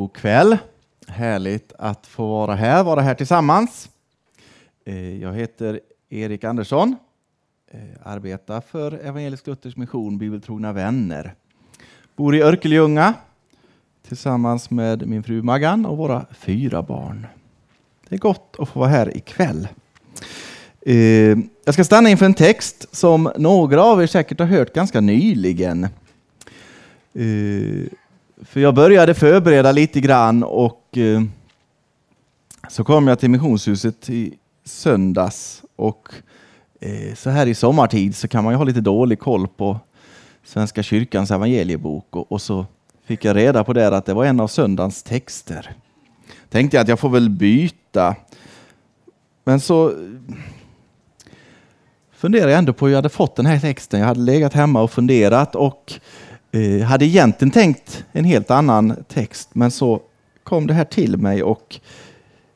[0.00, 0.58] God kväll.
[1.08, 3.90] Härligt att få vara här, vara här tillsammans.
[4.84, 6.96] Eh, jag heter Erik Andersson,
[7.70, 11.34] eh, arbetar för Evangelisk Luthers Mission Bibeltrogna vänner.
[12.16, 13.14] Bor i Örkelljunga
[14.08, 17.26] tillsammans med min fru Maggan och våra fyra barn.
[18.08, 19.68] Det är gott att få vara här ikväll.
[20.80, 25.00] Eh, jag ska stanna inför en text som några av er säkert har hört ganska
[25.00, 25.88] nyligen.
[28.42, 31.22] För jag började förbereda lite grann och eh,
[32.68, 36.08] så kom jag till missionshuset i söndags och
[36.80, 39.78] eh, så här i sommartid så kan man ju ha lite dålig koll på
[40.44, 42.66] Svenska kyrkans evangeliebok och, och så
[43.04, 45.74] fick jag reda på det att det var en av söndagens texter.
[46.48, 48.16] Tänkte jag att jag får väl byta.
[49.44, 49.94] Men så
[52.12, 54.00] funderade jag ändå på hur jag hade fått den här texten.
[54.00, 55.92] Jag hade legat hemma och funderat och
[56.52, 60.02] eh, hade egentligen tänkt en helt annan text, men så
[60.42, 61.80] kom det här till mig och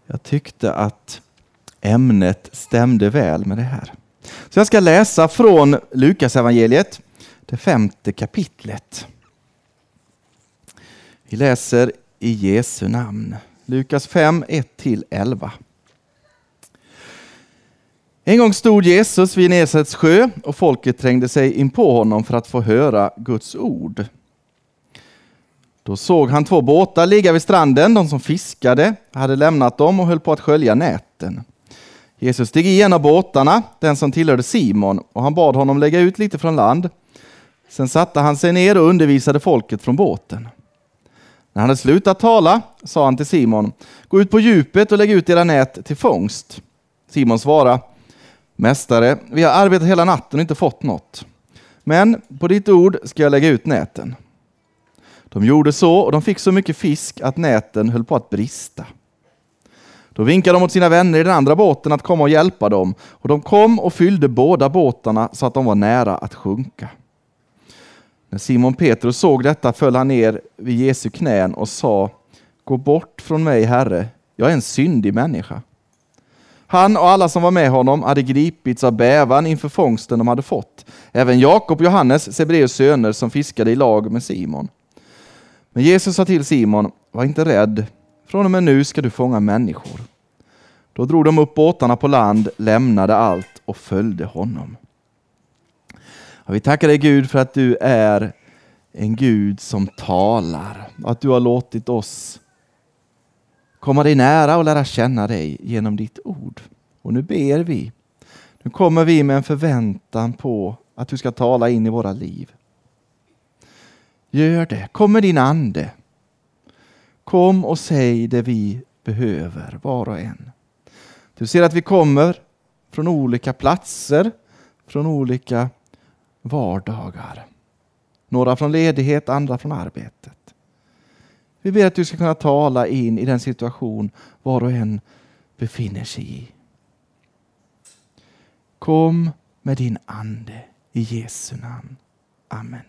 [0.07, 1.21] jag tyckte att
[1.81, 3.93] ämnet stämde väl med det här.
[4.51, 7.01] Så jag ska läsa från Lukas evangeliet,
[7.47, 9.07] det femte kapitlet.
[11.29, 13.37] Vi läser i Jesu namn.
[13.65, 15.51] Lukas 5, 1-11.
[18.27, 22.37] En gång stod Jesus vid Nesets sjö och folket trängde sig in på honom för
[22.37, 24.05] att få höra Guds ord.
[25.83, 27.95] Då såg han två båtar ligga vid stranden.
[27.95, 31.45] De som fiskade hade lämnat dem och höll på att skölja näten.
[32.19, 36.01] Jesus steg i en av båtarna, den som tillhörde Simon, och han bad honom lägga
[36.01, 36.91] ut lite från land.
[37.69, 40.49] Sen satte han sig ner och undervisade folket från båten.
[41.53, 43.73] När han hade slutat tala sa han till Simon,
[44.09, 46.63] gå ut på djupet och lägg ut era nät till fångst.
[47.11, 47.81] Simon svarade,
[48.57, 51.27] Mästare, vi har arbetat hela natten och inte fått något.
[51.85, 54.17] Men på ditt ord ska jag lägga ut näten.
[55.25, 58.87] De gjorde så och de fick så mycket fisk att näten höll på att brista.
[60.13, 62.95] Då vinkade de åt sina vänner i den andra båten att komma och hjälpa dem
[63.01, 66.89] och de kom och fyllde båda båtarna så att de var nära att sjunka.
[68.29, 72.11] När Simon Petrus såg detta föll han ner vid Jesu knän och sa
[72.65, 74.07] Gå bort från mig, Herre,
[74.37, 75.63] jag är en syndig människa.
[76.75, 80.43] Han och alla som var med honom hade gripits av bävan inför fångsten de hade
[80.43, 80.87] fått.
[81.13, 84.69] Även Jakob och Johannes, Sebreus söner, som fiskade i lag med Simon.
[85.73, 87.87] Men Jesus sa till Simon, var inte rädd,
[88.27, 90.01] från och med nu ska du fånga människor.
[90.93, 94.77] Då drog de upp båtarna på land, lämnade allt och följde honom.
[96.35, 98.33] Och vi tackar dig Gud för att du är
[98.93, 102.41] en Gud som talar, att du har låtit oss
[103.85, 106.61] komma dig nära och lära känna dig genom ditt ord.
[107.03, 107.93] Och nu ber vi.
[108.63, 112.53] Nu kommer vi med en förväntan på att du ska tala in i våra liv.
[114.31, 114.89] Gör det.
[114.93, 115.91] Kom med din ande.
[117.25, 120.51] Kom och säg det vi behöver, var och en.
[121.39, 122.41] Du ser att vi kommer
[122.91, 124.31] från olika platser,
[124.87, 125.71] från olika
[126.43, 127.47] vardagar.
[128.29, 130.44] Några från ledighet, andra från arbetet.
[131.65, 134.11] Vi ber att du ska kunna tala in i den situation
[134.43, 135.01] var och en
[135.57, 136.49] befinner sig i.
[138.79, 139.31] Kom
[139.63, 141.97] med din ande i Jesu namn.
[142.49, 142.81] Amen.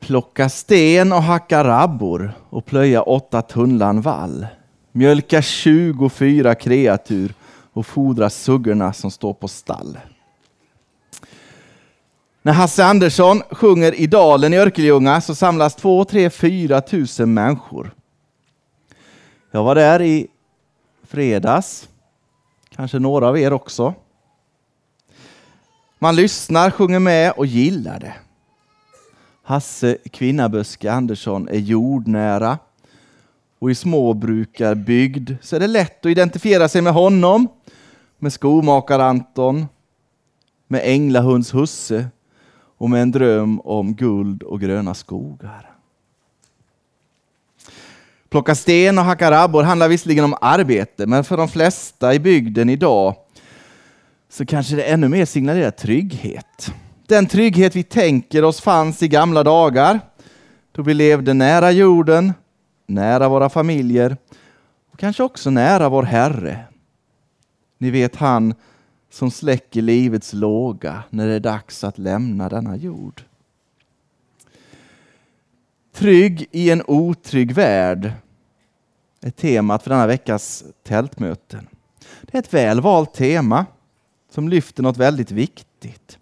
[0.00, 4.46] Plocka sten och hacka rabbor och plöja åtta tunnland vall.
[4.92, 7.34] Mjölka 24 kreatur
[7.74, 9.98] och fodra suggorna som står på stall.
[12.42, 17.94] När Hasse Andersson sjunger i dalen i Örkelljunga så samlas 2, 3, 4 tusen människor.
[19.50, 20.26] Jag var där i
[21.02, 21.88] fredags,
[22.68, 23.94] kanske några av er också.
[25.98, 28.14] Man lyssnar, sjunger med och gillar det.
[29.42, 32.58] Hasse Kvinnaböske Andersson är jordnära
[33.64, 37.48] och i småbrukarbygd så är det lätt att identifiera sig med honom,
[38.18, 39.66] med skomakar-Anton,
[40.68, 42.06] med änglahunds husse
[42.78, 45.70] och med en dröm om guld och gröna skogar.
[48.28, 52.70] Plocka sten och hacka rabbor handlar visserligen om arbete, men för de flesta i bygden
[52.70, 53.14] idag
[54.30, 56.72] så kanske det ännu mer signalerar trygghet.
[57.06, 60.00] Den trygghet vi tänker oss fanns i gamla dagar,
[60.72, 62.32] då vi levde nära jorden,
[62.86, 64.16] nära våra familjer
[64.90, 66.64] och kanske också nära vår Herre.
[67.78, 68.54] Ni vet han
[69.10, 73.22] som släcker livets låga när det är dags att lämna denna jord.
[75.92, 78.12] Trygg i en otrygg värld
[79.20, 81.68] är temat för denna veckas tältmöten.
[82.22, 83.66] Det är ett väl valt tema
[84.30, 86.18] som lyfter något väldigt viktigt.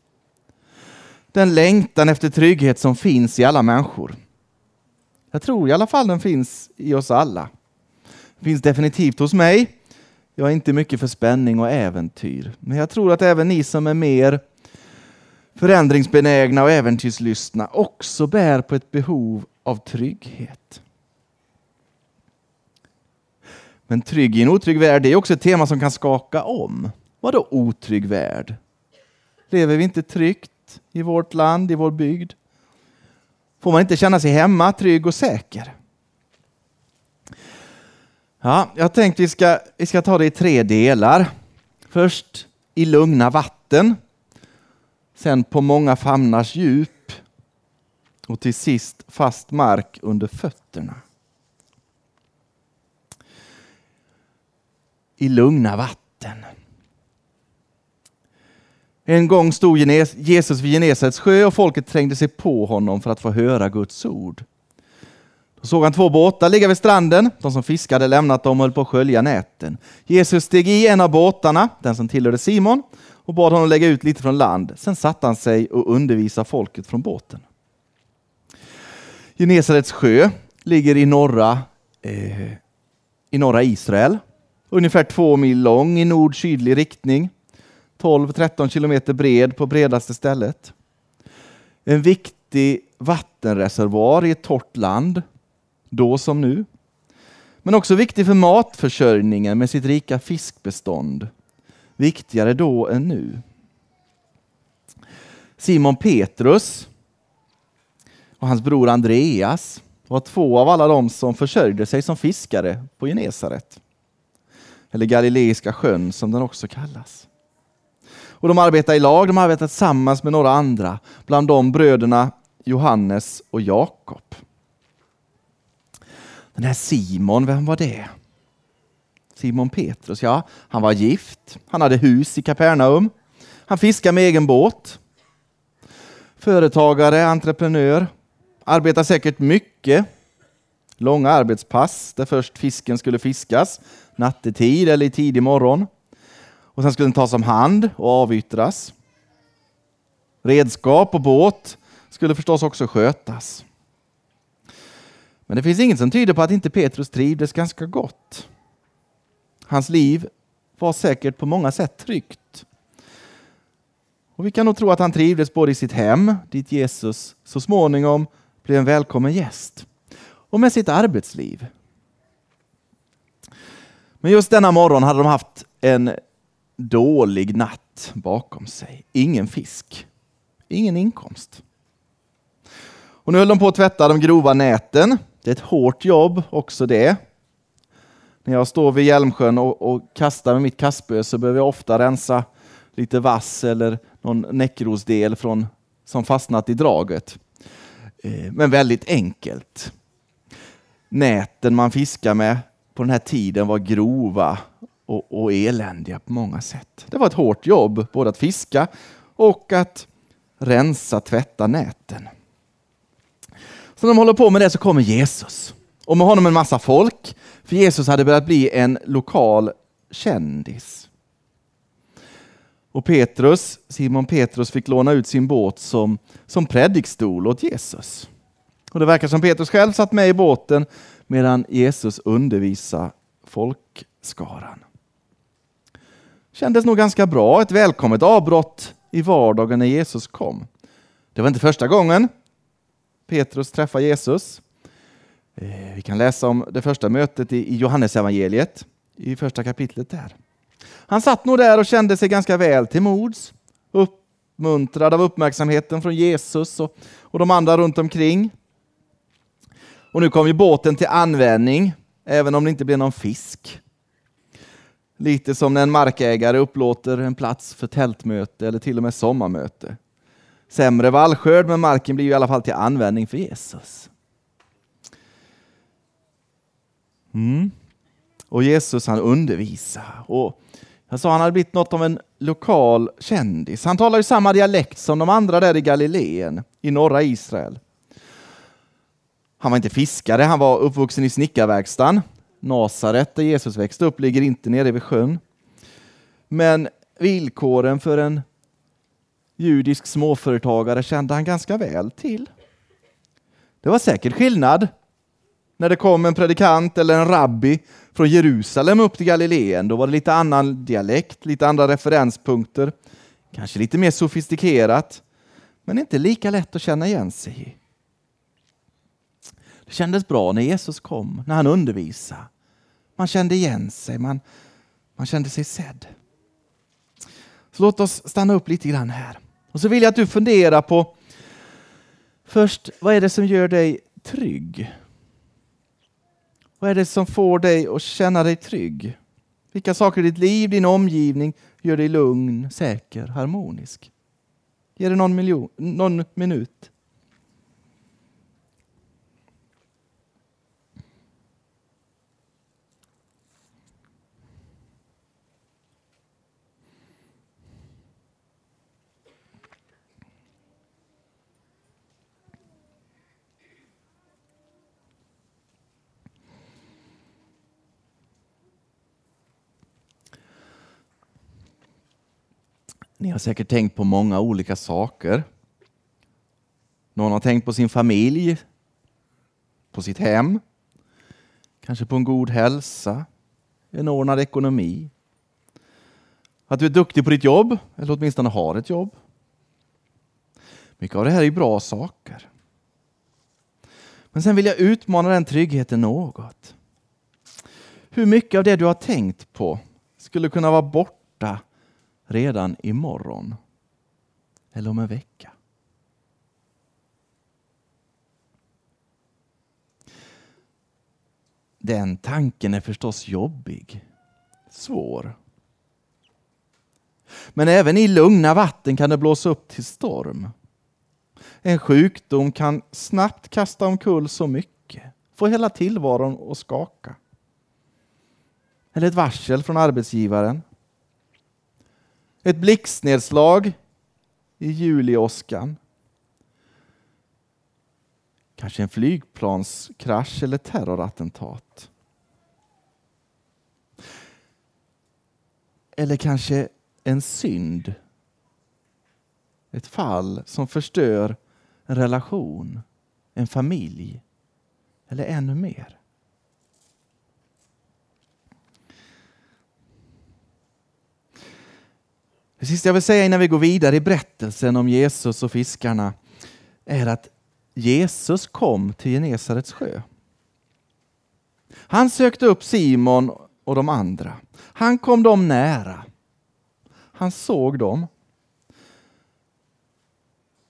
[1.32, 4.14] Den längtan efter trygghet som finns i alla människor.
[5.34, 7.48] Jag tror i alla fall den finns i oss alla.
[8.38, 9.76] Den finns definitivt hos mig.
[10.34, 12.52] Jag är inte mycket för spänning och äventyr.
[12.60, 14.40] Men jag tror att även ni som är mer
[15.54, 20.82] förändringsbenägna och äventyrslystna också bär på ett behov av trygghet.
[23.86, 26.90] Men trygg i en otrygg värld är också ett tema som kan skaka om.
[27.20, 28.54] Vadå otrygg värld?
[29.50, 32.32] Lever vi inte tryggt i vårt land, i vår bygd?
[33.62, 35.74] Får man inte känna sig hemma, trygg och säker?
[38.40, 41.30] Ja, jag tänkte vi ska, vi ska ta det i tre delar.
[41.88, 43.96] Först i lugna vatten,
[45.14, 47.12] sen på många famnars djup
[48.26, 50.94] och till sist fast mark under fötterna.
[55.16, 56.44] I lugna vatten.
[59.04, 63.20] En gång stod Jesus vid Genesarets sjö och folket trängde sig på honom för att
[63.20, 64.44] få höra Guds ord.
[65.60, 67.30] Då såg han två båtar ligga vid stranden.
[67.40, 69.76] De som fiskade lämnat dem och höll på att skölja näten.
[70.06, 72.82] Jesus steg i en av båtarna, den som tillhörde Simon,
[73.24, 74.72] och bad honom lägga ut lite från land.
[74.76, 77.40] Sen satte han sig och undervisade folket från båten.
[79.38, 80.30] Genesarets sjö
[80.62, 81.58] ligger i norra,
[82.02, 82.52] eh,
[83.30, 84.18] i norra Israel.
[84.68, 87.30] Ungefär två mil lång i nord-sydlig riktning.
[88.02, 90.72] 12-13 kilometer bred på bredaste stället.
[91.84, 95.22] En viktig vattenreservoar i ett torrt land,
[95.88, 96.64] då som nu.
[97.58, 101.28] Men också viktig för matförsörjningen med sitt rika fiskbestånd.
[101.96, 103.38] Viktigare då än nu.
[105.56, 106.88] Simon Petrus
[108.38, 113.06] och hans bror Andreas var två av alla de som försörjde sig som fiskare på
[113.06, 113.80] Genesaret.
[114.90, 117.28] Eller Galileiska sjön som den också kallas.
[118.42, 122.30] Och de arbetar i lag, de arbetar tillsammans med några andra, bland dem bröderna
[122.64, 124.34] Johannes och Jakob.
[126.54, 128.08] Den här Simon, vem var det?
[129.34, 133.10] Simon Petrus, ja, han var gift, han hade hus i Kapernaum,
[133.66, 134.98] han fiskade med egen båt.
[136.38, 138.06] Företagare, entreprenör,
[138.64, 140.06] arbetar säkert mycket.
[140.96, 143.80] Långa arbetspass där först fisken skulle fiskas,
[144.16, 145.86] nattetid eller i tidig morgon.
[146.74, 148.94] Och sen skulle den tas om hand och avyttras.
[150.42, 151.78] Redskap och båt
[152.10, 153.64] skulle förstås också skötas.
[155.46, 158.48] Men det finns inget som tyder på att inte Petrus trivdes ganska gott.
[159.66, 160.28] Hans liv
[160.78, 162.64] var säkert på många sätt tryggt.
[164.36, 167.60] Och vi kan nog tro att han trivdes både i sitt hem, dit Jesus så
[167.60, 168.26] småningom
[168.62, 169.86] blev en välkommen gäst,
[170.24, 171.66] och med sitt arbetsliv.
[174.20, 176.10] Men just denna morgon hade de haft en
[176.76, 179.04] dålig natt bakom sig.
[179.12, 180.06] Ingen fisk,
[180.68, 181.62] ingen inkomst.
[183.24, 185.18] Och nu höll de på att tvätta de grova näten.
[185.42, 187.16] Det är ett hårt jobb också det.
[188.44, 191.98] När jag står vid Hjälmsjön och, och kastar med mitt kastspö så behöver jag ofta
[191.98, 192.44] rensa
[192.94, 195.66] lite vass eller någon näckrosdel från,
[196.04, 197.38] som fastnat i draget.
[198.22, 199.92] Eh, men väldigt enkelt.
[201.08, 202.58] Näten man fiskar med
[202.94, 204.58] på den här tiden var grova
[205.12, 207.06] och, och eländiga på många sätt.
[207.06, 208.86] Det var ett hårt jobb, både att fiska
[209.36, 210.06] och att
[210.58, 212.28] rensa, tvätta näten.
[213.94, 215.74] Så när de håller på med det så kommer Jesus.
[216.06, 219.70] Och med honom en massa folk, för Jesus hade börjat bli en lokal
[220.10, 221.08] kändis.
[222.92, 228.28] Och Petrus, Simon Petrus fick låna ut sin båt som, som predikstol åt Jesus.
[228.92, 230.86] Och det verkar som Petrus själv satt med i båten
[231.26, 233.10] medan Jesus undervisade
[233.44, 234.84] folkskaran.
[236.54, 240.66] Kändes nog ganska bra, ett välkommet avbrott i vardagen när Jesus kom.
[241.32, 242.28] Det var inte första gången
[243.26, 244.62] Petrus träffar Jesus.
[245.54, 250.36] Eh, vi kan läsa om det första mötet i Johannesevangeliet i första kapitlet där.
[251.06, 253.52] Han satt nog där och kände sig ganska väl till mods,
[253.92, 258.50] uppmuntrad av uppmärksamheten från Jesus och, och de andra runt omkring.
[260.12, 261.92] Och nu kom ju båten till användning,
[262.24, 263.81] även om det inte blev någon fisk.
[265.22, 269.96] Lite som när en markägare upplåter en plats för tältmöte eller till och med sommarmöte.
[270.68, 274.10] Sämre vallskörd, men marken blir i alla fall till användning för Jesus.
[277.34, 277.70] Mm.
[278.48, 280.24] Och Jesus han undervisar.
[280.26, 280.60] Och
[281.08, 283.84] jag sa han hade blivit något av en lokal kändis.
[283.84, 287.78] Han talar ju samma dialekt som de andra där i Galileen, i norra Israel.
[289.58, 292.20] Han var inte fiskare, han var uppvuxen i snickarverkstan.
[292.62, 295.38] Nasaret, där Jesus växte upp, ligger inte nere vid sjön.
[296.48, 296.88] Men
[297.18, 298.40] Villkoren för en
[299.56, 302.50] judisk småföretagare kände han ganska väl till.
[303.80, 304.88] Det var säkert skillnad
[305.76, 307.78] när det kom en predikant eller en rabbi
[308.12, 309.88] från Jerusalem upp till Galileen.
[309.88, 312.92] Då var det lite annan dialekt, lite andra referenspunkter,
[313.54, 315.22] kanske lite mer sofistikerat,
[315.84, 317.76] men inte lika lätt att känna igen sig i.
[319.84, 322.40] Det kändes bra när Jesus kom, när han undervisade.
[323.16, 324.40] Man kände igen sig, man,
[325.16, 326.06] man kände sig sedd.
[327.72, 329.38] Så låt oss stanna upp lite grann här.
[329.72, 331.16] Och så vill jag att du funderar på
[332.44, 334.92] först, vad är det som gör dig trygg?
[336.78, 339.18] Vad är det som får dig att känna dig trygg?
[339.72, 341.52] Vilka saker i ditt liv, din omgivning
[341.82, 344.12] gör dig lugn, säker, harmonisk?
[344.96, 346.91] Ge det någon, miljon, någon minut.
[373.22, 375.44] Ni har säkert tänkt på många olika saker.
[377.14, 378.56] Någon har tänkt på sin familj,
[379.92, 380.60] på sitt hem,
[381.80, 383.26] kanske på en god hälsa,
[383.90, 385.10] en ordnad ekonomi.
[386.66, 389.16] Att du är duktig på ditt jobb, eller åtminstone har ett jobb.
[390.98, 392.48] Mycket av det här är bra saker.
[394.26, 396.74] Men sen vill jag utmana den tryggheten något.
[398.10, 399.78] Hur mycket av det du har tänkt på
[400.16, 401.21] skulle kunna vara borta
[402.32, 403.54] redan imorgon
[404.72, 405.52] eller om en vecka.
[411.78, 414.04] Den tanken är förstås jobbig,
[414.70, 415.36] svår.
[417.50, 420.48] Men även i lugna vatten kan det blåsa upp till storm.
[421.62, 425.02] En sjukdom kan snabbt kasta omkull så mycket,
[425.34, 427.16] få hela tillvaron att skaka.
[428.92, 430.62] Eller ett varsel från arbetsgivaren
[432.42, 433.72] ett blixtnedslag
[434.58, 435.76] i juliåskan.
[438.56, 441.90] Kanske en flygplanskrasch eller terrorattentat.
[445.96, 446.68] Eller kanske
[447.04, 447.94] en synd.
[449.70, 451.36] Ett fall som förstör
[451.86, 452.80] en relation,
[453.34, 454.22] en familj
[455.08, 456.01] eller ännu mer.
[462.62, 466.14] Det sista jag vill säga innan vi går vidare i berättelsen om Jesus och fiskarna
[466.84, 467.28] är att
[467.74, 470.02] Jesus kom till Genesarets sjö.
[471.76, 473.30] Han sökte upp Simon
[473.64, 474.32] och de andra.
[474.56, 476.04] Han kom dem nära.
[476.94, 478.06] Han såg dem.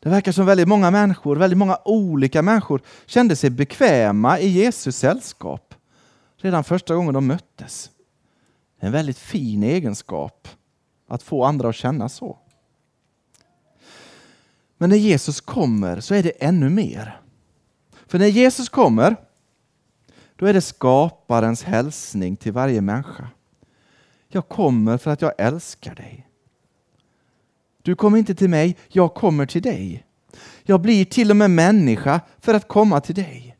[0.01, 4.97] Det verkar som väldigt många människor, väldigt många olika människor kände sig bekväma i Jesus
[4.97, 5.75] sällskap
[6.37, 7.91] redan första gången de möttes.
[8.79, 10.49] En väldigt fin egenskap
[11.13, 12.39] att få andra att känna så.
[14.79, 17.21] Men när Jesus kommer så är det ännu mer.
[18.07, 19.17] För när Jesus kommer,
[20.37, 23.29] då är det skaparens hälsning till varje människa.
[24.29, 26.29] Jag kommer för att jag älskar dig.
[27.83, 30.07] Du kommer inte till mig, jag kommer till dig.
[30.63, 33.57] Jag blir till och med människa för att komma till dig.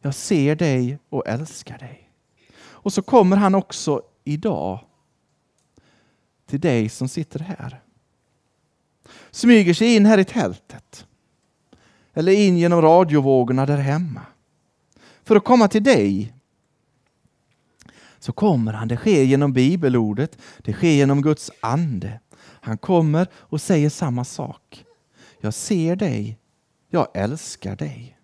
[0.00, 2.10] Jag ser dig och älskar dig.
[2.60, 4.87] Och så kommer han också idag
[6.48, 7.80] till dig som sitter här.
[9.30, 11.06] Smyger sig in här i tältet.
[12.14, 14.22] Eller in genom radiovågorna där hemma.
[15.24, 16.34] För att komma till dig.
[18.18, 18.88] Så kommer han.
[18.88, 20.38] Det sker genom bibelordet.
[20.58, 22.20] Det sker genom Guds ande.
[22.40, 24.84] Han kommer och säger samma sak.
[25.40, 26.38] Jag ser dig.
[26.90, 28.17] Jag älskar dig.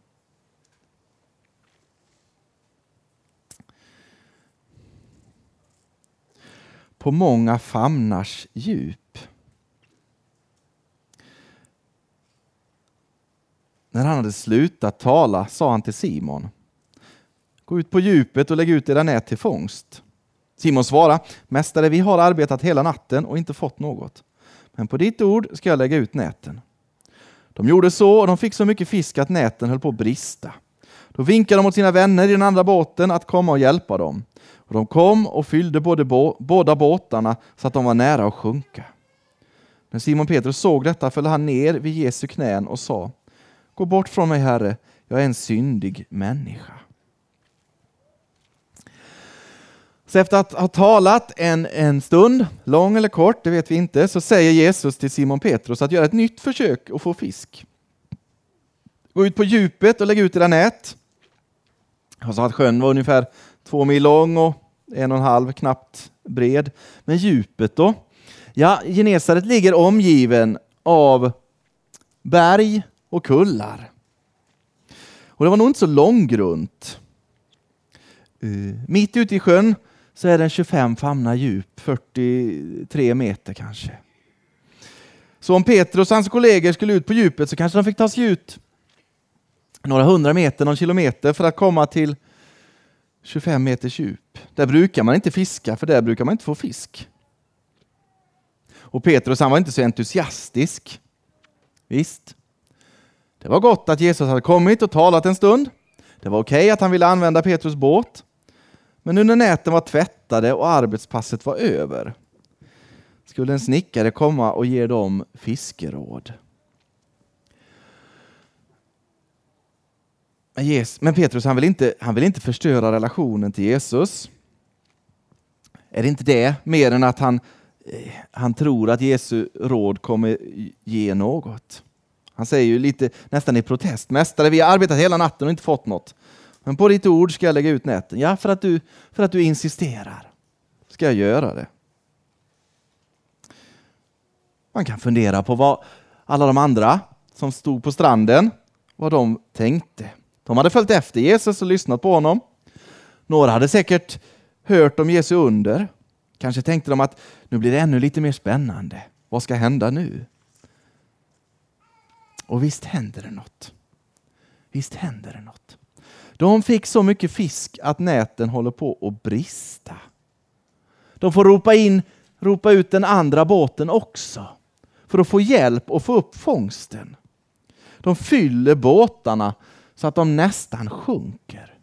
[7.04, 9.18] På många famnars djup.
[13.90, 16.49] När han hade slutat tala sa han till Simon,
[17.64, 20.02] gå ut på djupet och lägg ut era nät till fångst.
[20.56, 24.25] Simon svarade, Mästare, vi har arbetat hela natten och inte fått något.
[24.73, 26.61] Men på ditt ord ska jag lägga ut näten.
[27.49, 30.52] De gjorde så och de fick så mycket fisk att näten höll på att brista.
[31.08, 34.25] Då vinkade de åt sina vänner i den andra båten att komma och hjälpa dem.
[34.66, 38.35] Och de kom och fyllde både bo, båda båtarna så att de var nära att
[38.35, 38.85] sjunka.
[39.90, 43.11] När Simon Petrus såg detta föll han ner vid Jesu knän och sa
[43.75, 44.76] Gå bort från mig, Herre,
[45.09, 46.73] jag är en syndig människa.
[50.06, 54.09] Så efter att ha talat en, en stund, lång eller kort, det vet vi inte,
[54.09, 57.66] så säger Jesus till Simon Petrus att göra ett nytt försök att få fisk.
[59.12, 60.97] Gå ut på djupet och lägg ut era nät.
[62.18, 63.26] Han sa att sjön var ungefär
[63.64, 64.54] två mil lång och
[64.94, 66.71] en och en halv knappt bred.
[67.04, 67.94] Men djupet då?
[68.54, 71.33] Ja, Genesaret ligger omgiven av
[72.23, 73.90] berg och kullar.
[75.28, 77.00] Och det var nog inte så långgrunt.
[78.44, 79.75] Uh, mitt ute i sjön
[80.14, 83.90] så är den 25 famnar djup, 43 meter kanske.
[85.40, 88.09] Så om Petrus och hans kollegor skulle ut på djupet så kanske de fick ta
[88.09, 88.59] sig ut
[89.83, 92.16] några hundra meter, någon kilometer för att komma till
[93.25, 94.38] 25 meters djup.
[94.54, 97.09] Där brukar man inte fiska, för där brukar man inte få fisk.
[98.76, 101.00] Och Petrus han var inte så entusiastisk.
[101.88, 102.37] Visst,
[103.43, 105.71] det var gott att Jesus hade kommit och talat en stund.
[106.21, 108.25] Det var okej okay att han ville använda Petrus båt.
[109.02, 112.14] Men nu när näten var tvättade och arbetspasset var över
[113.25, 116.33] skulle en snickare komma och ge dem fiskeråd.
[121.00, 124.30] Men Petrus han vill, inte, han vill inte förstöra relationen till Jesus.
[125.90, 127.40] Är det inte det, mer än att han,
[127.87, 130.38] eh, han tror att Jesu råd kommer
[130.84, 131.82] ge något?
[132.34, 134.11] Han säger ju lite nästan i protest.
[134.11, 136.14] Mästare, vi har arbetat hela natten och inte fått något.
[136.64, 138.18] Men på ditt ord ska jag lägga ut näten.
[138.18, 138.80] Ja, för att du,
[139.12, 140.30] för att du insisterar
[140.88, 141.66] ska jag göra det.
[144.75, 145.84] Man kan fundera på vad
[146.25, 147.00] alla de andra
[147.34, 148.50] som stod på stranden,
[148.96, 150.11] vad de tänkte.
[150.45, 152.41] De hade följt efter Jesus och lyssnat på honom.
[153.27, 154.23] Några hade säkert
[154.63, 155.89] hört om Jesu under.
[156.39, 159.03] Kanske tänkte de att nu blir det ännu lite mer spännande.
[159.29, 160.27] Vad ska hända nu?
[162.47, 163.73] Och visst händer det något.
[164.73, 165.79] Visst händer det något.
[166.37, 169.97] De fick så mycket fisk att näten håller på att brista.
[171.15, 172.03] De får ropa, in,
[172.39, 174.49] ropa ut den andra båten också
[175.07, 177.17] för att få hjälp och få upp fångsten.
[177.99, 179.55] De fyller båtarna
[179.95, 181.78] så att de nästan sjunker.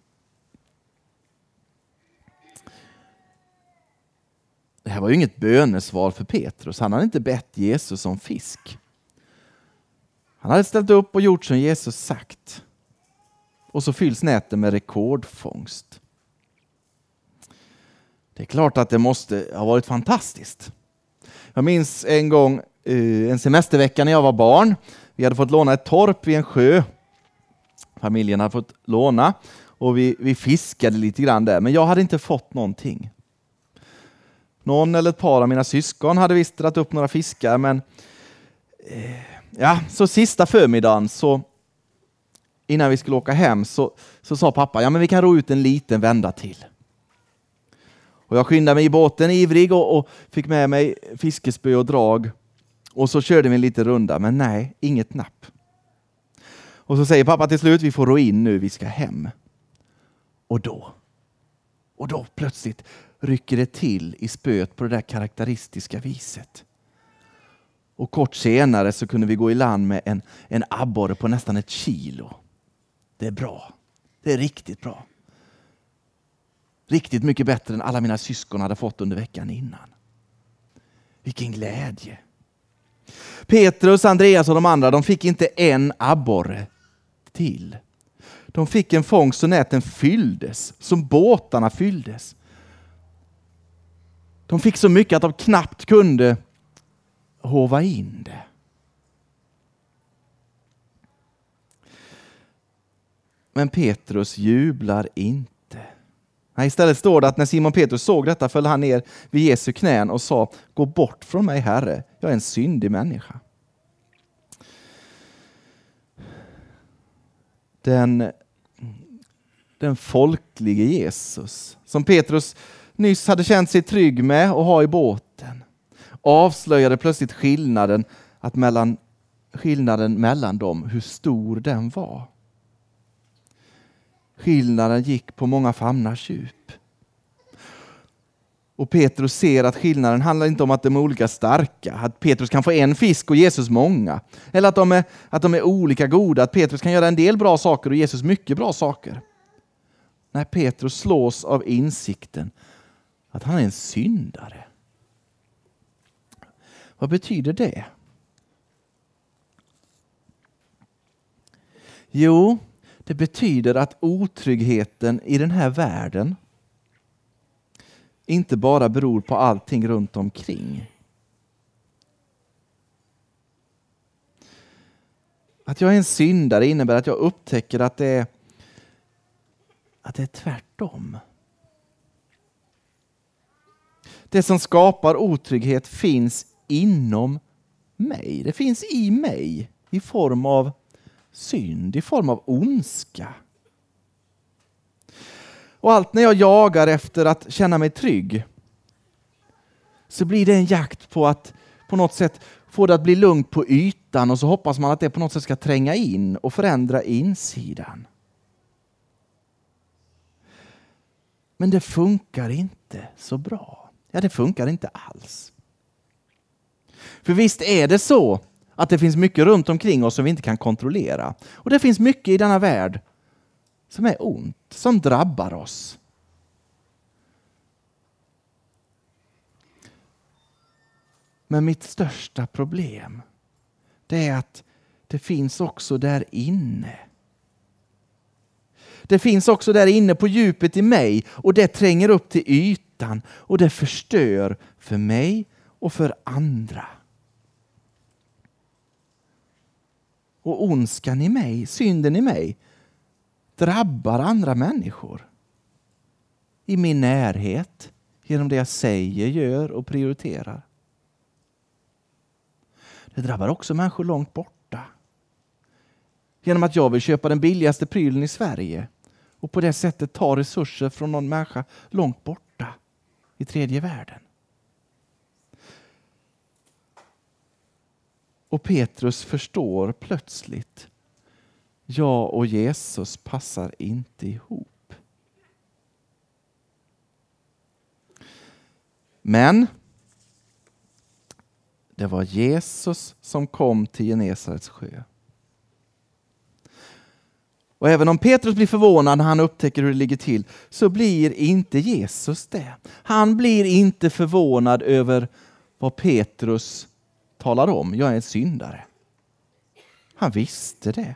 [4.84, 6.80] Det här var ju inget bönesvar för Petrus.
[6.80, 8.78] Han hade inte bett Jesus om fisk.
[10.38, 12.64] Han hade ställt upp och gjort som Jesus sagt.
[13.72, 16.02] Och så fylls näten med rekordfångst.
[18.34, 20.72] Det är klart att det måste ha varit fantastiskt.
[21.54, 24.76] Jag minns en gång eh, en semestervecka när jag var barn.
[25.16, 26.84] Vi hade fått låna ett torp vid en sjö
[28.02, 29.34] familjen hade fått låna
[29.64, 33.10] och vi, vi fiskade lite grann där, men jag hade inte fått någonting.
[34.64, 37.82] Någon eller ett par av mina syskon hade visst dragit upp några fiskar, men
[38.88, 41.42] eh, ja, så sista förmiddagen så
[42.68, 45.52] innan vi skulle åka hem så, så sa pappa, ja men vi kan ro ut
[45.52, 46.66] en liten vända till.
[48.32, 52.32] Och jag skyndade mig i båten ivrig och, och fick med mig fiskespö och drag.
[52.94, 55.46] Och så körde vi en liten runda, men nej, inget napp.
[56.84, 59.30] Och så säger pappa till slut, vi får ro in nu, vi ska hem.
[60.48, 60.94] Och då,
[61.98, 62.84] och då plötsligt
[63.20, 66.66] rycker det till i spöet på det där karaktäristiska viset.
[67.96, 71.58] Och kort senare så kunde vi gå i land med en, en abborre på nästan
[71.58, 72.34] ett kilo.
[73.18, 73.74] Det är bra.
[74.24, 75.06] Det är riktigt bra.
[76.88, 79.94] Riktigt mycket bättre än alla mina syskon hade fått under veckan innan.
[81.24, 82.20] Vilken glädje.
[83.46, 86.68] Petrus, Andreas och de andra de fick inte en abborre
[87.32, 87.78] till.
[88.48, 92.36] De fick en fångst så näten fylldes, som båtarna fylldes.
[94.46, 96.38] De fick så mycket att de knappt kunde
[97.42, 98.44] hova in det.
[103.54, 105.51] Men Petrus jublar inte.
[106.56, 109.74] Nej, istället står det att när Simon Petrus såg detta föll han ner vid Jesu
[109.74, 113.40] knän och sa Gå bort från mig, Herre, jag är en syndig människa.
[117.82, 118.32] den,
[119.78, 122.56] den folklige Jesus som Petrus
[122.96, 125.64] nyss hade känt sig trygg med att ha i båten
[126.22, 128.06] avslöjade plötsligt skillnaden,
[128.40, 128.98] att mellan,
[129.54, 132.31] skillnaden mellan dem, hur stor den var.
[134.42, 136.72] Skillnaden gick på många famnars djup.
[138.76, 142.50] Och Petrus ser att skillnaden handlar inte om att de är olika starka, att Petrus
[142.50, 144.22] kan få en fisk och Jesus många.
[144.52, 147.38] Eller att de, är, att de är olika goda, att Petrus kan göra en del
[147.38, 149.22] bra saker och Jesus mycket bra saker.
[150.32, 152.52] När Petrus slås av insikten
[153.32, 154.66] att han är en syndare.
[156.98, 157.86] Vad betyder det?
[162.12, 162.58] Jo,
[163.12, 166.36] det betyder att otryggheten i den här världen
[168.26, 170.92] inte bara beror på allting runt omkring.
[175.66, 178.26] Att jag är en syndare innebär att jag upptäcker att det är,
[180.02, 181.18] att det är tvärtom.
[184.24, 187.40] Det som skapar otrygghet finns inom
[187.96, 188.42] mig.
[188.46, 190.72] Det finns i mig i form av
[191.32, 193.34] synd, i form av ondska.
[195.80, 198.46] Och allt när jag jagar efter att känna mig trygg
[200.08, 201.54] så blir det en jakt på att
[201.90, 202.40] på något sätt
[202.70, 205.34] få det att bli lugnt på ytan och så hoppas man att det på något
[205.34, 208.08] sätt ska tränga in och förändra insidan.
[211.58, 213.92] Men det funkar inte så bra.
[214.12, 215.54] Ja, det funkar inte alls.
[217.24, 218.40] För visst är det så
[218.82, 221.36] att det finns mycket runt omkring oss som vi inte kan kontrollera.
[221.54, 223.00] Och det finns mycket i denna värld
[223.90, 226.00] som är ont, som drabbar oss.
[231.48, 233.22] Men mitt största problem
[234.08, 234.64] det är att
[235.08, 237.00] det finns också där inne.
[239.04, 243.22] Det finns också där inne på djupet i mig och det tränger upp till ytan
[243.28, 245.46] och det förstör för mig
[245.80, 246.86] och för andra.
[250.42, 252.58] Och ondskan i mig, synden i mig,
[253.56, 255.30] drabbar andra människor.
[256.66, 257.92] I min närhet,
[258.24, 260.62] genom det jag säger, gör och prioriterar.
[263.16, 264.80] Det drabbar också människor långt borta.
[266.44, 268.88] Genom att jag vill köpa den billigaste prylen i Sverige
[269.40, 272.68] och på det sättet ta resurser från någon människa långt borta
[273.38, 274.21] i tredje världen.
[278.52, 280.88] Och Petrus förstår plötsligt,
[281.86, 284.94] jag och Jesus passar inte ihop.
[289.22, 289.68] Men
[291.96, 295.04] det var Jesus som kom till Genesarets sjö.
[297.78, 301.34] Och även om Petrus blir förvånad när han upptäcker hur det ligger till, så blir
[301.34, 302.74] inte Jesus det.
[302.88, 305.28] Han blir inte förvånad över
[305.78, 306.88] vad Petrus
[307.42, 307.96] talar om.
[307.96, 308.84] Jag är en syndare.
[310.16, 311.16] Han visste det.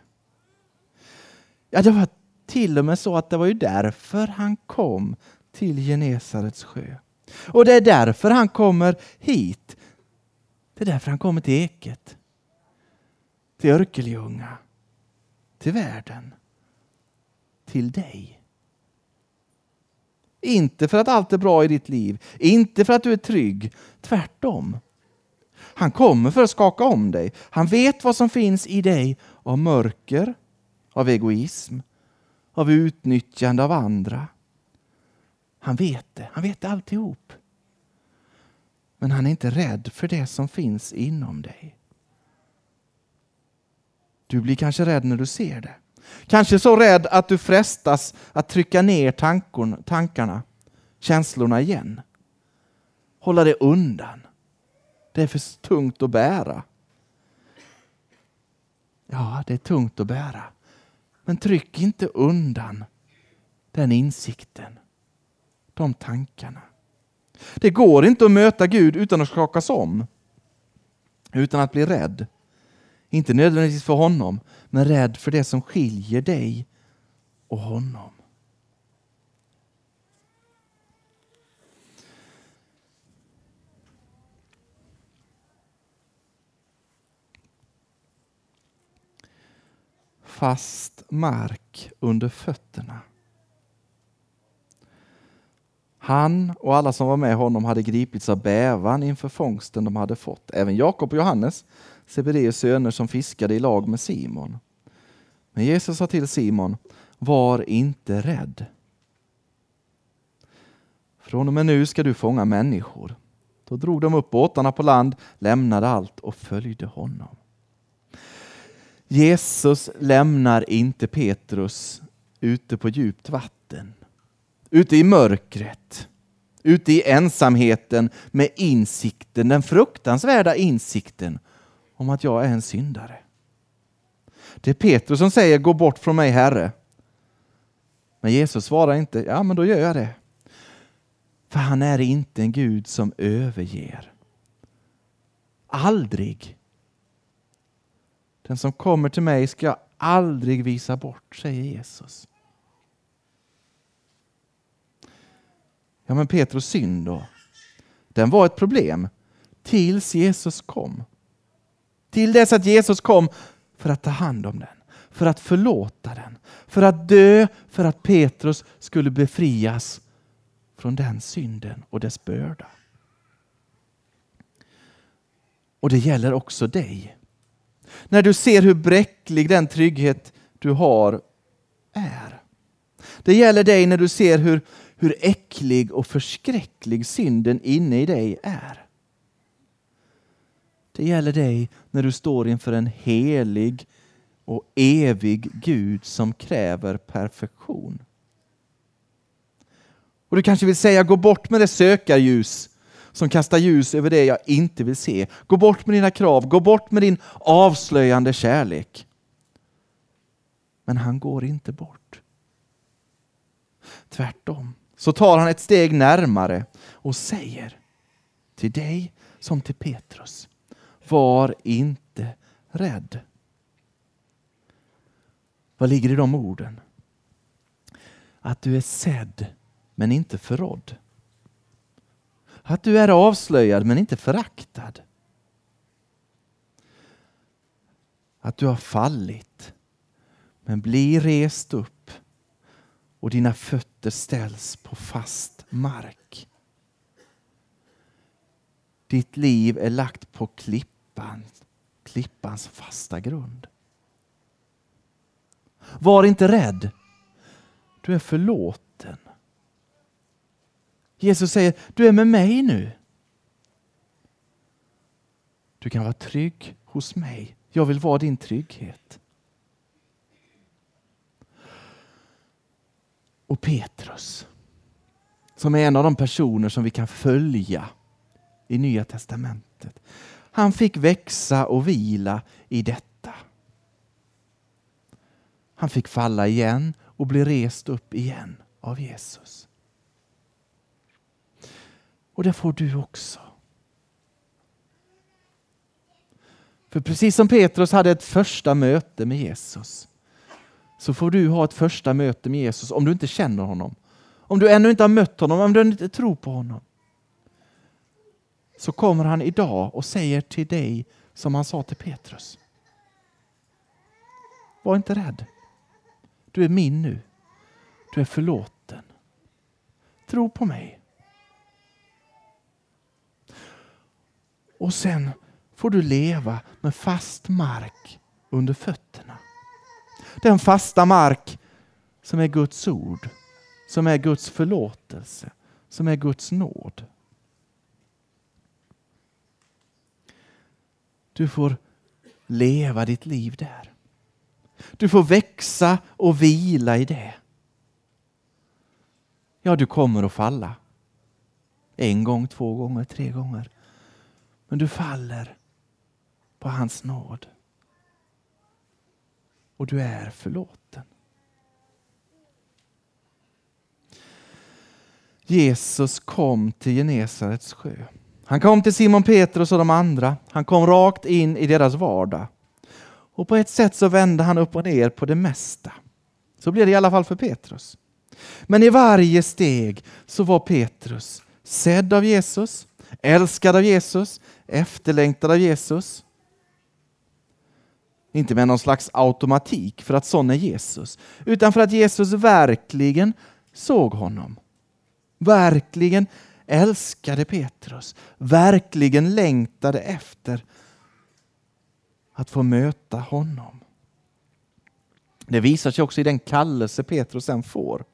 [1.70, 2.08] Ja, det var
[2.46, 5.16] till och med så att det var ju därför han kom
[5.52, 6.96] till Genesarets sjö.
[7.48, 9.78] Och det är därför han kommer hit
[10.76, 12.18] det är därför han kommer till Eket.
[13.58, 14.58] Till Örkelljunga.
[15.58, 16.34] Till världen.
[17.66, 18.42] Till dig.
[20.42, 22.24] Inte för att allt är bra i ditt liv.
[22.40, 23.74] Inte för att du är trygg.
[24.02, 24.78] Tvärtom.
[25.78, 27.32] Han kommer för att skaka om dig.
[27.50, 30.34] Han vet vad som finns i dig av mörker,
[30.94, 31.80] av egoism,
[32.54, 34.28] av utnyttjande av andra.
[35.60, 36.30] Han vet det.
[36.34, 37.34] Han vet alltihop.
[38.98, 41.78] Men han är inte rädd för det som finns inom dig.
[44.28, 45.76] Du blir kanske rädd när du ser det.
[46.28, 49.12] Kanske så rädd att du frestas att trycka ner
[49.82, 50.44] tankarna,
[51.00, 52.02] känslorna igen.
[53.20, 54.25] Hålla det undan.
[55.16, 56.64] Det är för tungt att bära.
[59.06, 60.44] Ja, det är tungt att bära.
[61.26, 62.86] Men tryck inte undan
[63.72, 64.80] den insikten,
[65.74, 66.62] de tankarna.
[67.56, 70.08] Det går inte att möta Gud utan att skakas om.
[71.34, 72.26] Utan att bli rädd.
[73.10, 76.68] Inte nödvändigtvis för honom, men rädd för det som skiljer dig
[77.48, 78.12] och honom.
[90.46, 93.00] Fast mark under fötterna.
[95.98, 100.16] Han och alla som var med honom hade gripits av bävan inför fångsten de hade
[100.16, 100.52] fått.
[100.52, 101.66] Även Jakob och Johannes,
[102.08, 104.58] Sebedeus söner som fiskade i lag med Simon.
[105.54, 106.78] Men Jesus sa till Simon,
[107.18, 108.66] var inte rädd.
[111.20, 113.16] Från och med nu ska du fånga människor.
[113.64, 117.36] Då drog de upp båtarna på land, lämnade allt och följde honom.
[119.16, 122.02] Jesus lämnar inte Petrus
[122.42, 123.94] ute på djupt vatten
[124.70, 126.08] ute i mörkret,
[126.64, 131.40] ute i ensamheten med insikten, den fruktansvärda insikten
[131.96, 133.18] om att jag är en syndare.
[134.56, 136.72] Det är Petrus som säger gå bort från mig Herre.
[138.22, 140.10] Men Jesus svarar inte, ja men då gör jag det.
[141.50, 144.12] För han är inte en Gud som överger.
[145.68, 146.55] Aldrig.
[148.48, 152.28] Den som kommer till mig ska jag aldrig visa bort, säger Jesus.
[156.06, 157.26] Ja, men Petrus synd då?
[158.08, 159.08] Den var ett problem
[159.64, 161.04] tills Jesus kom.
[162.10, 163.30] Till dess att Jesus kom
[163.78, 164.78] för att ta hand om den,
[165.10, 170.02] för att förlåta den, för att dö för att Petrus skulle befrias
[170.78, 172.68] från den synden och dess börda.
[175.80, 177.18] Och det gäller också dig.
[178.10, 181.22] När du ser hur bräcklig den trygghet du har
[181.94, 182.42] är.
[183.24, 184.62] Det gäller dig när du ser hur,
[184.96, 188.86] hur äcklig och förskräcklig synden inne i dig är.
[190.92, 193.88] Det gäller dig när du står inför en helig
[194.46, 198.02] och evig Gud som kräver perfektion.
[200.30, 202.70] Och Du kanske vill säga, gå bort med det sökarljus
[203.16, 205.28] som kastar ljus över det jag inte vill se.
[205.48, 209.08] Gå bort med dina krav, gå bort med din avslöjande kärlek.
[210.86, 212.22] Men han går inte bort.
[214.10, 217.80] Tvärtom så tar han ett steg närmare och säger
[218.56, 220.50] till dig som till Petrus,
[221.08, 222.36] var inte
[222.68, 223.20] rädd.
[225.78, 226.80] Vad ligger i de orden?
[228.42, 229.46] Att du är sedd
[229.96, 230.96] men inte förrådd.
[232.68, 234.94] Att du är avslöjad men inte föraktad.
[238.40, 239.74] Att du har fallit
[240.62, 242.12] men blir rest upp
[243.20, 246.48] och dina fötter ställs på fast mark.
[249.08, 251.46] Ditt liv är lagt på klippan,
[252.04, 253.68] klippans fasta grund.
[256.00, 256.90] Var inte rädd.
[258.02, 258.85] Du är förlåten.
[261.26, 262.92] Jesus säger, du är med mig nu.
[265.80, 267.58] Du kan vara trygg hos mig.
[267.70, 269.20] Jag vill vara din trygghet.
[273.48, 274.48] Och Petrus,
[275.56, 277.90] som är en av de personer som vi kan följa
[278.68, 280.00] i Nya Testamentet.
[280.52, 283.34] Han fick växa och vila i detta.
[285.76, 289.68] Han fick falla igen och bli rest upp igen av Jesus.
[292.36, 293.40] Och det får du också.
[296.90, 300.08] För precis som Petrus hade ett första möte med Jesus
[301.00, 303.96] så får du ha ett första möte med Jesus om du inte känner honom.
[304.48, 306.82] Om du ännu inte har mött honom, om du inte tror på honom.
[308.78, 312.60] Så kommer han idag och säger till dig som han sa till Petrus.
[314.84, 315.46] Var inte rädd.
[316.52, 317.20] Du är min nu.
[318.14, 319.04] Du är förlåten.
[320.28, 321.00] Tro på mig.
[324.80, 325.32] Och sen
[325.76, 329.38] får du leva med fast mark under fötterna.
[330.42, 331.60] Den fasta mark
[332.22, 333.30] som är Guds ord,
[333.90, 335.52] som är Guds förlåtelse,
[335.90, 337.06] som är Guds nåd.
[341.34, 341.78] Du får
[342.46, 343.94] leva ditt liv där.
[344.92, 347.34] Du får växa och vila i det.
[349.62, 350.76] Ja, du kommer att falla.
[351.96, 353.70] En gång, två gånger, tre gånger.
[354.68, 355.58] Men du faller
[356.60, 357.48] på hans nåd.
[359.78, 361.04] Och du är förlåten.
[365.44, 367.96] Jesus kom till Genesarets sjö.
[368.46, 370.38] Han kom till Simon Petrus och de andra.
[370.52, 372.48] Han kom rakt in i deras vardag.
[373.36, 375.92] Och på ett sätt så vände han upp och ner på det mesta.
[376.60, 377.98] Så blev det i alla fall för Petrus.
[378.64, 382.88] Men i varje steg så var Petrus sedd av Jesus,
[383.22, 386.26] älskad av Jesus, efterlängtad av Jesus.
[388.32, 393.34] Inte med någon slags automatik för att sån är Jesus, utan för att Jesus verkligen
[393.74, 394.60] såg honom.
[395.38, 396.28] Verkligen
[396.68, 400.66] älskade Petrus, verkligen längtade efter
[402.34, 403.80] att få möta honom.
[405.48, 408.06] Det visar sig också i den kallelse Petrus sen får.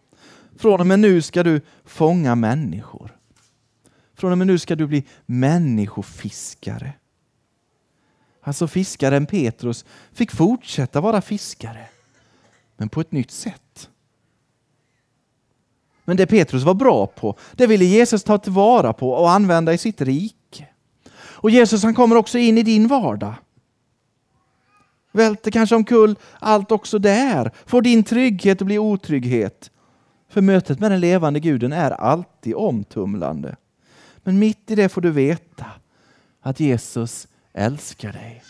[0.56, 3.18] Från och med nu ska du fånga människor.
[4.22, 6.94] Från och med nu ska du bli människofiskare.
[8.42, 11.86] Alltså fiskaren Petrus fick fortsätta vara fiskare,
[12.78, 13.90] men på ett nytt sätt.
[16.06, 19.78] Men det Petrus var bra på, det ville Jesus ta tillvara på och använda i
[19.78, 20.68] sitt rike.
[21.14, 23.34] Och Jesus han kommer också in i din vardag.
[25.12, 27.52] Välter kanske omkull allt också där.
[27.66, 29.72] Får din trygghet att bli otrygghet.
[30.30, 33.56] För mötet med den levande guden är alltid omtumlande.
[34.24, 35.72] Men mitt i det får du veta
[36.42, 38.44] att Jesus älskar dig.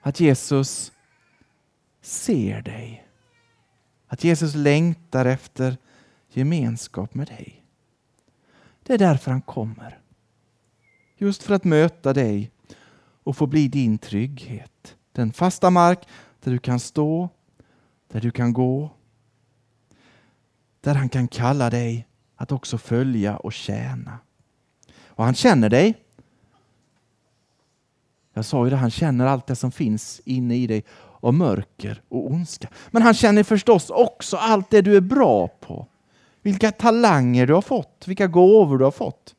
[0.00, 0.92] Att Jesus
[2.00, 3.06] ser dig.
[4.06, 5.76] Att Jesus längtar efter
[6.28, 7.64] gemenskap med dig.
[8.82, 9.98] Det är därför han kommer.
[11.16, 12.50] Just för att möta dig
[13.22, 14.96] och få bli din trygghet.
[15.12, 16.08] Den fasta mark
[16.40, 17.28] där du kan stå,
[18.08, 18.90] där du kan gå.
[20.80, 22.06] Där han kan kalla dig
[22.42, 24.18] att också följa och tjäna.
[25.06, 25.94] Och han känner dig.
[28.34, 30.84] Jag sa ju det, han känner allt det som finns inne i dig
[31.20, 32.68] av mörker och ondska.
[32.90, 35.86] Men han känner förstås också allt det du är bra på.
[36.42, 39.34] Vilka talanger du har fått, vilka gåvor du har fått.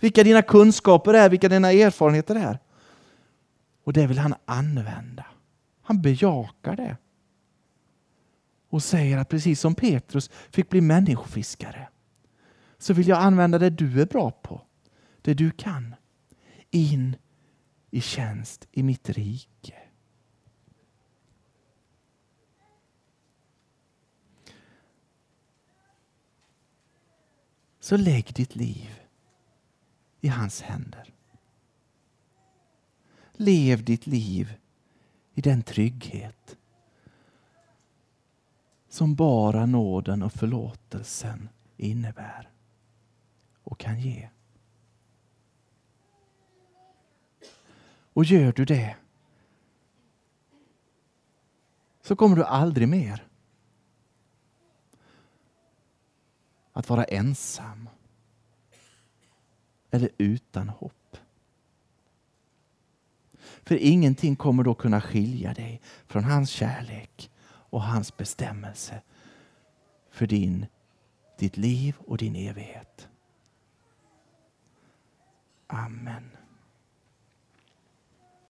[0.00, 2.58] Vilka dina kunskaper är, vilka dina erfarenheter är.
[3.84, 5.26] Och det vill han använda.
[5.82, 6.96] Han bejakar det.
[8.70, 11.88] Och säger att precis som Petrus fick bli människofiskare
[12.78, 14.60] så vill jag använda det du är bra på,
[15.22, 15.94] det du kan,
[16.70, 17.16] in
[17.90, 19.74] i tjänst i mitt rike.
[27.80, 29.00] Så lägg ditt liv
[30.20, 31.14] i hans händer.
[33.32, 34.54] Lev ditt liv
[35.34, 36.56] i den trygghet
[38.88, 42.50] som bara nåden och förlåtelsen innebär
[43.66, 44.28] och kan ge.
[48.12, 48.96] Och gör du det
[52.02, 53.26] så kommer du aldrig mer
[56.72, 57.88] att vara ensam
[59.90, 61.16] eller utan hopp.
[63.38, 69.02] För ingenting kommer då kunna skilja dig från hans kärlek och hans bestämmelse
[70.10, 70.66] för din,
[71.38, 73.08] ditt liv och din evighet.
[75.70, 76.45] Amen.